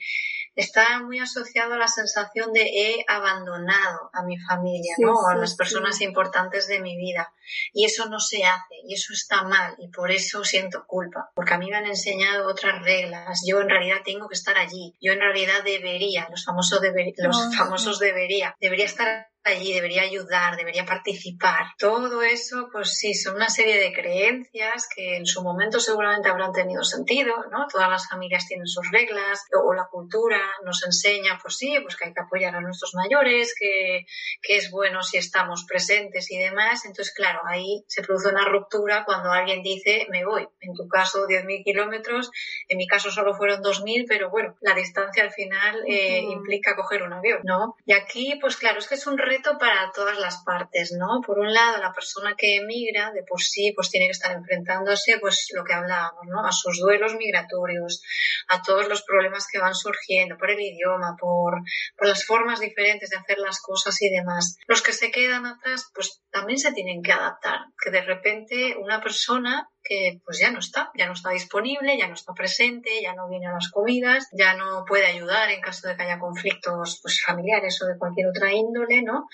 [0.56, 5.28] está muy asociado a la sensación de he abandonado a mi familia, ¿no?
[5.28, 7.32] a las personas importantes de mi vida.
[7.72, 11.54] Y eso no se hace, y eso está mal, y por eso siento culpa, porque
[11.54, 13.42] a mí me han enseñado otras reglas.
[13.46, 14.96] Yo en realidad tengo que estar allí.
[15.00, 16.80] Yo en realidad debería, los famosos,
[17.18, 21.66] los ah, famosos debería, debería estar allí, debería ayudar, debería participar.
[21.78, 26.52] Todo eso, pues sí, son una serie de creencias que en su momento seguramente habrán
[26.52, 27.66] tenido sentido, ¿no?
[27.70, 32.06] Todas las familias tienen sus reglas o la cultura nos enseña, pues sí, pues que
[32.06, 34.06] hay que apoyar a nuestros mayores, que,
[34.42, 36.84] que es bueno si estamos presentes y demás.
[36.84, 40.46] Entonces, claro, ahí se produce una ruptura cuando alguien dice, me voy.
[40.60, 42.30] En tu caso, 10.000 kilómetros,
[42.68, 47.02] en mi caso solo fueron 2.000, pero bueno, la distancia al final eh, implica coger
[47.02, 47.76] un avión, ¿no?
[47.84, 51.20] Y aquí, pues claro, es que es un reto para todas las partes, ¿no?
[51.24, 55.18] Por un lado, la persona que emigra de por sí pues tiene que estar enfrentándose,
[55.20, 56.44] pues lo que hablábamos, ¿no?
[56.44, 58.02] A sus duelos migratorios,
[58.48, 61.60] a todos los problemas que van surgiendo por el idioma, por,
[61.96, 64.56] por las formas diferentes de hacer las cosas y demás.
[64.66, 69.00] Los que se quedan atrás, pues también se tienen que adaptar, que de repente una
[69.00, 73.14] persona que pues ya no está, ya no está disponible, ya no está presente, ya
[73.14, 77.00] no viene a las comidas, ya no puede ayudar en caso de que haya conflictos
[77.02, 79.26] pues, familiares o de cualquier otra índole, ¿no?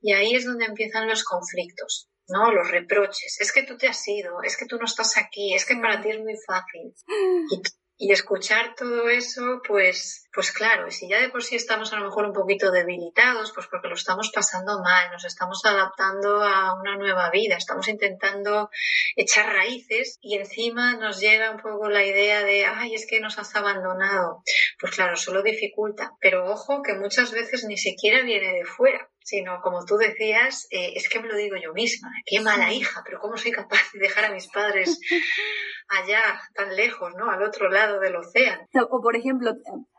[0.00, 2.08] Y ahí es donde empiezan los conflictos.
[2.28, 2.52] ¿no?
[2.52, 3.38] Los reproches.
[3.40, 6.00] Es que tú te has ido, es que tú no estás aquí, es que para
[6.00, 6.94] ti es muy fácil.
[8.08, 12.24] escuchar todo eso, pues, pues claro, si ya de por sí estamos a lo mejor
[12.24, 17.30] un poquito debilitados, pues porque lo estamos pasando mal, nos estamos adaptando a una nueva
[17.30, 18.70] vida, estamos intentando
[19.16, 23.38] echar raíces y encima nos llega un poco la idea de, ay, es que nos
[23.38, 24.42] has abandonado.
[24.80, 26.12] Pues claro, solo dificulta.
[26.20, 30.92] Pero ojo que muchas veces ni siquiera viene de fuera sino como tú decías, eh,
[30.96, 34.00] es que me lo digo yo misma, qué mala hija, pero ¿cómo soy capaz de
[34.00, 35.00] dejar a mis padres
[35.88, 37.30] allá, tan lejos, ¿no?
[37.30, 38.66] Al otro lado del océano.
[38.90, 39.52] O por ejemplo,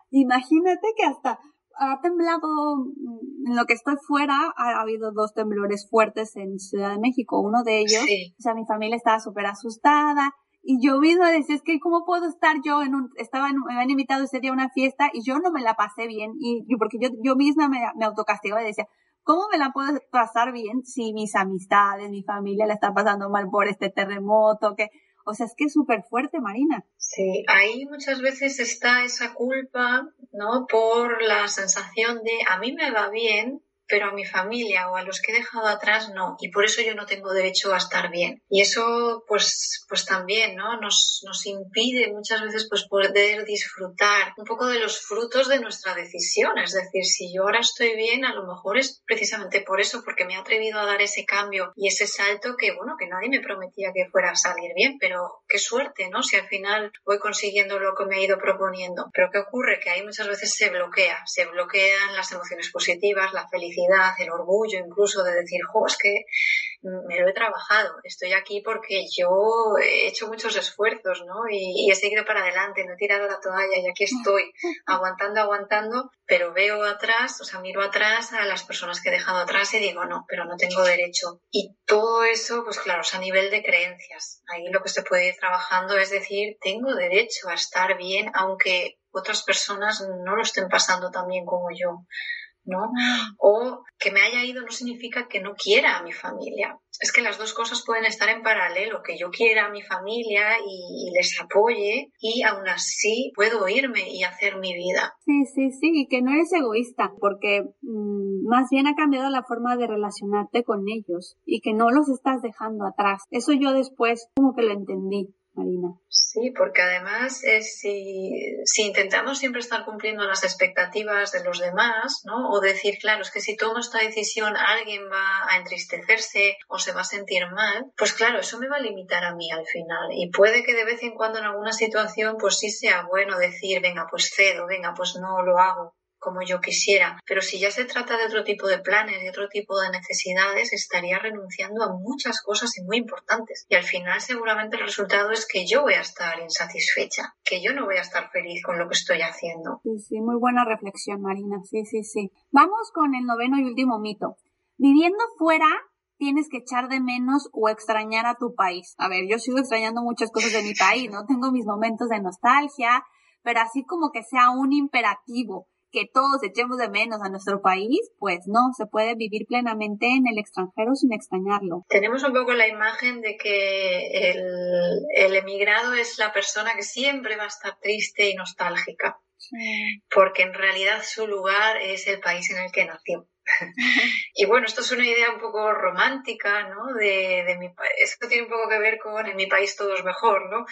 [0.10, 1.40] imagínate que hasta
[1.82, 6.92] ha temblado, mm, en lo que estoy fuera, ha, habido dos temblores fuertes en Ciudad
[6.92, 7.42] de México.
[7.42, 10.32] Uno de ellos, o sea, mi familia estaba súper asustada.
[10.64, 13.74] Y yo misma decía, es que ¿cómo puedo estar yo en un, estaba en, me
[13.74, 16.34] habían invitado ese día a una fiesta y yo no me la pasé bien.
[16.40, 18.88] Y, porque yo, yo misma me, me autocastigaba y decía,
[19.24, 23.50] ¿Cómo me la puedo pasar bien si mis amistades, mi familia la está pasando mal
[23.50, 24.76] por este terremoto?
[24.76, 24.90] Que,
[25.26, 26.86] o sea, es que es súper fuerte, Marina.
[26.98, 30.66] Sí, ahí muchas veces está esa culpa, ¿no?
[30.68, 33.62] Por la sensación de a mí me va bien,
[33.92, 36.82] pero a mi familia o a los que he dejado atrás no, y por eso
[36.82, 38.42] yo no tengo derecho a estar bien.
[38.50, 40.80] Y eso pues, pues también ¿no?
[40.80, 45.94] nos, nos impide muchas veces pues poder disfrutar un poco de los frutos de nuestra
[45.94, 46.58] decisión.
[46.58, 50.24] Es decir, si yo ahora estoy bien, a lo mejor es precisamente por eso, porque
[50.24, 53.42] me he atrevido a dar ese cambio y ese salto que, bueno, que nadie me
[53.42, 56.24] prometía que fuera a salir bien, pero qué suerte, ¿no?
[56.24, 59.10] Si al final voy consiguiendo lo que me he ido proponiendo.
[59.14, 59.82] Pero ¿qué ocurre?
[59.84, 63.81] Que ahí muchas veces se bloquea, se bloquean las emociones positivas, la felicidad
[64.20, 66.26] el orgullo incluso de decir, jo, es que
[66.84, 69.30] me lo he trabajado, estoy aquí porque yo
[69.80, 71.44] he hecho muchos esfuerzos, ¿no?
[71.50, 74.52] Y, he seguido para adelante, no he tirado la toalla y aquí estoy,
[74.88, 79.40] aguantando, aguantando, pero veo atrás, o sea, miro atrás a las personas que he dejado
[79.40, 81.42] atrás y digo, no, pero no tengo derecho.
[81.52, 84.42] Y todo eso, pues claro, es a nivel de creencias.
[84.48, 88.98] Ahí lo que se puede ir trabajando es decir, tengo derecho a estar bien, aunque
[89.12, 92.06] otras personas no lo estén pasando tan bien como yo.
[92.66, 92.90] ¿No?
[93.38, 96.78] O que me haya ido no significa que no quiera a mi familia.
[97.00, 100.58] Es que las dos cosas pueden estar en paralelo, que yo quiera a mi familia
[100.66, 105.14] y, les apoye y aún así puedo irme y hacer mi vida.
[105.26, 109.44] Sí, sí, sí, y que no eres egoísta, porque mm, más bien ha cambiado la
[109.44, 113.24] forma de relacionarte con ellos y que no los estás dejando atrás.
[113.30, 115.34] Eso yo después como que lo entendí.
[115.54, 115.90] Marina.
[116.08, 118.32] Sí, porque además es si,
[118.64, 122.50] si, intentamos siempre estar cumpliendo las expectativas de los demás, ¿no?
[122.50, 126.94] O decir, claro, es que si tomo esta decisión alguien va a entristecerse o se
[126.94, 130.10] va a sentir mal, pues claro, eso me va a limitar a mí al final.
[130.12, 133.82] Y puede que de vez en cuando en alguna situación pues sí sea bueno decir,
[133.82, 137.20] venga, pues cedo, venga, pues no lo hago como yo quisiera.
[137.26, 140.72] Pero si ya se trata de otro tipo de planes, de otro tipo de necesidades,
[140.72, 143.66] estaría renunciando a muchas cosas y muy importantes.
[143.68, 147.74] Y al final seguramente el resultado es que yo voy a estar insatisfecha, que yo
[147.74, 149.82] no voy a estar feliz con lo que estoy haciendo.
[149.84, 151.58] Sí, sí, muy buena reflexión, Marina.
[151.64, 152.32] Sí, sí, sí.
[152.52, 154.38] Vamos con el noveno y último mito.
[154.78, 155.68] Viviendo fuera
[156.18, 158.94] tienes que echar de menos o extrañar a tu país.
[159.00, 161.26] A ver, yo sigo extrañando muchas cosas de mi país, ¿no?
[161.28, 163.04] Tengo mis momentos de nostalgia,
[163.42, 168.12] pero así como que sea un imperativo que todos echemos de menos a nuestro país,
[168.18, 171.86] pues no, se puede vivir plenamente en el extranjero sin extrañarlo.
[171.90, 177.44] Tenemos un poco la imagen de que el, emigrado es la persona que siempre va
[177.44, 179.20] a estar triste y nostálgica,
[180.14, 183.28] porque en realidad su lugar es el país en el que nació.
[184.34, 186.94] y bueno, esto es una idea un poco romántica, ¿no?
[186.94, 190.04] De, de mi Esto tiene un poco que ver con en mi país todo es
[190.04, 190.66] mejor, ¿no?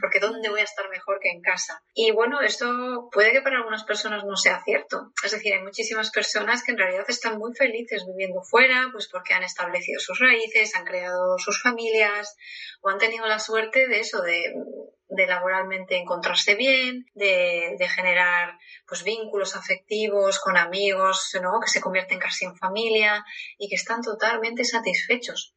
[0.00, 1.82] Porque ¿dónde voy a estar mejor que en casa?
[1.94, 5.12] Y bueno, esto puede que para algunas personas no sea cierto.
[5.24, 9.34] Es decir, hay muchísimas personas que en realidad están muy felices viviendo fuera, pues porque
[9.34, 12.36] han establecido sus raíces, han creado sus familias
[12.80, 14.54] o han tenido la suerte de eso, de
[15.14, 21.60] de laboralmente encontrarse bien, de, de, generar pues vínculos afectivos con amigos, ¿no?
[21.60, 23.24] que se convierten casi en familia
[23.58, 25.54] y que están totalmente satisfechos.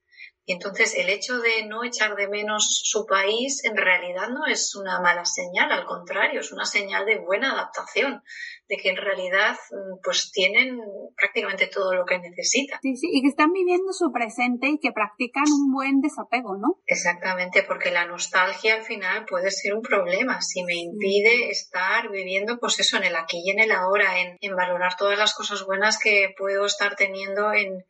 [0.48, 4.76] Y entonces el hecho de no echar de menos su país en realidad no es
[4.76, 8.24] una mala señal, al contrario, es una señal de buena adaptación,
[8.68, 9.56] de que en realidad
[10.04, 10.80] pues tienen
[11.16, 12.80] prácticamente todo lo que necesitan.
[12.82, 16.80] Sí, sí, y que están viviendo su presente y que practican un buen desapego, ¿no?
[16.86, 22.60] Exactamente, porque la nostalgia al final puede ser un problema si me impide estar viviendo,
[22.60, 25.66] pues eso, en el aquí y en el ahora, en, en valorar todas las cosas
[25.66, 27.84] buenas que puedo estar teniendo en,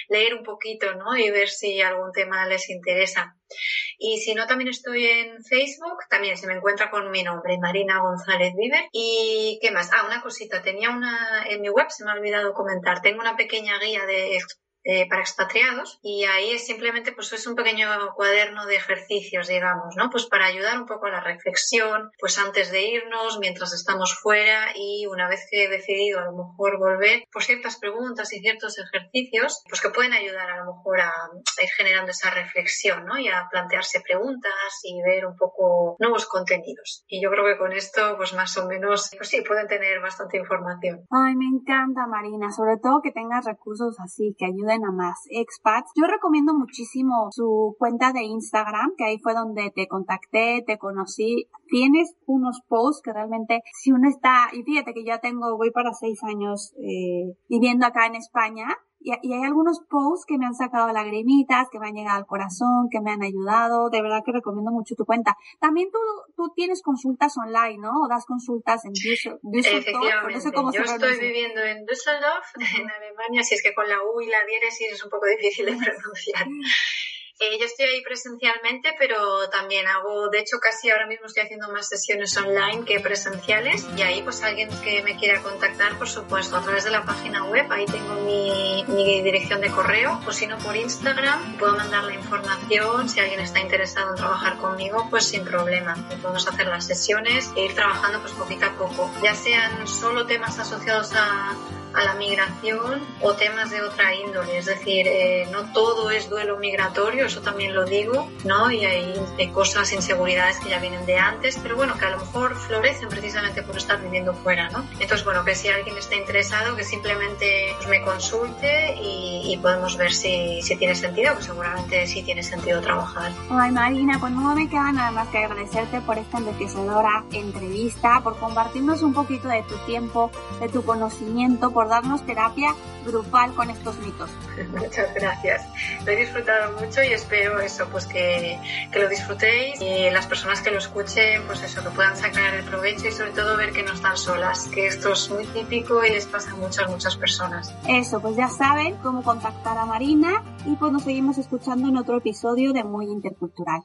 [0.09, 1.15] leer un poquito, ¿no?
[1.17, 3.35] Y ver si algún tema les interesa.
[3.97, 7.99] Y si no, también estoy en Facebook, también se me encuentra con mi nombre, Marina
[7.99, 8.85] González Viver.
[8.91, 9.91] ¿Y qué más?
[9.93, 13.35] Ah, una cosita, tenía una, en mi web se me ha olvidado comentar, tengo una
[13.35, 14.37] pequeña guía de
[14.83, 19.95] eh, para expatriados y ahí es simplemente pues es un pequeño cuaderno de ejercicios digamos
[19.95, 24.17] no pues para ayudar un poco a la reflexión pues antes de irnos mientras estamos
[24.19, 28.39] fuera y una vez que he decidido a lo mejor volver pues ciertas preguntas y
[28.39, 31.11] ciertos ejercicios pues que pueden ayudar a lo mejor a,
[31.61, 37.03] ir generando esa reflexión no y a plantearse preguntas y ver un poco nuevos contenidos.
[37.07, 40.37] Y yo creo que con esto pues más o menos pues sí pueden tener bastante
[40.37, 41.05] información.
[41.11, 42.51] Ay me encanta Marina.
[42.51, 45.91] Sobre todo que tengas recursos así que ayuden a más expats.
[45.95, 51.47] Yo recomiendo muchísimo su cuenta de Instagram, que ahí fue donde te contacté, te conocí.
[51.67, 55.93] Tienes unos posts que realmente, si uno está, y fíjate que ya tengo, voy para
[55.93, 58.67] seis años eh, viviendo acá en España,
[59.03, 62.87] y, hay algunos posts que me han sacado lagrimitas, que me han llegado al corazón,
[62.91, 63.89] que me han ayudado.
[63.89, 65.37] De verdad que recomiendo mucho tu cuenta.
[65.59, 65.99] También tú,
[66.35, 67.91] tú tienes consultas online, ¿no?
[68.03, 69.41] O das consultas en Düsseldorf.
[69.53, 70.51] Efectivamente.
[70.53, 74.27] cómo Yo estoy viviendo en Düsseldorf, en Alemania, si es que con la U y
[74.27, 76.47] la diéresis es un poco difícil de pronunciar.
[77.43, 81.71] Eh, yo estoy ahí presencialmente, pero también hago, de hecho, casi ahora mismo estoy haciendo
[81.71, 83.87] más sesiones online que presenciales.
[83.97, 87.43] Y ahí, pues, alguien que me quiera contactar, por supuesto, a través de la página
[87.45, 92.03] web, ahí tengo mi, mi dirección de correo, o si no, por Instagram, puedo mandar
[92.03, 93.09] la información.
[93.09, 95.95] Si alguien está interesado en trabajar conmigo, pues sin problema.
[96.21, 99.11] Podemos hacer las sesiones e ir trabajando, pues, poquito a poco.
[99.23, 101.57] Ya sean solo temas asociados a
[101.93, 104.57] a la migración o temas de otra índole.
[104.57, 108.71] Es decir, eh, no todo es duelo migratorio, eso también lo digo, ¿no?
[108.71, 109.11] Y hay,
[109.53, 113.63] cosas, inseguridades que ya vienen de antes, pero bueno, que a lo mejor florecen precisamente
[113.63, 114.85] por estar viviendo fuera, ¿no?
[114.93, 120.11] Entonces, bueno, que si alguien está interesado, que simplemente pues, me consulte y, podemos ver
[120.11, 123.31] si, si, tiene sentido, que seguramente sí tiene sentido trabajar.
[123.49, 128.37] Ay, Marina, pues no me queda nada más que agradecerte por esta enriquecedora entrevista, por
[128.37, 132.75] compartirnos un poquito de tu tiempo, de tu conocimiento, por darnos terapia
[133.07, 134.29] grupal con estos mitos.
[134.79, 135.65] Muchas gracias.
[136.05, 138.59] Lo he disfrutado mucho y espero eso, pues que,
[138.91, 142.63] que, lo disfrutéis y las personas que lo escuchen, pues eso, que puedan sacar el
[142.65, 146.11] provecho y sobre todo ver que no están solas, que esto es muy típico y
[146.11, 147.73] les pasa a muchas, muchas personas.
[147.87, 152.19] Eso, pues ya saben cómo contactar a Marina y pues nos seguimos escuchando en otro
[152.19, 153.81] episodio de Muy Intercultural.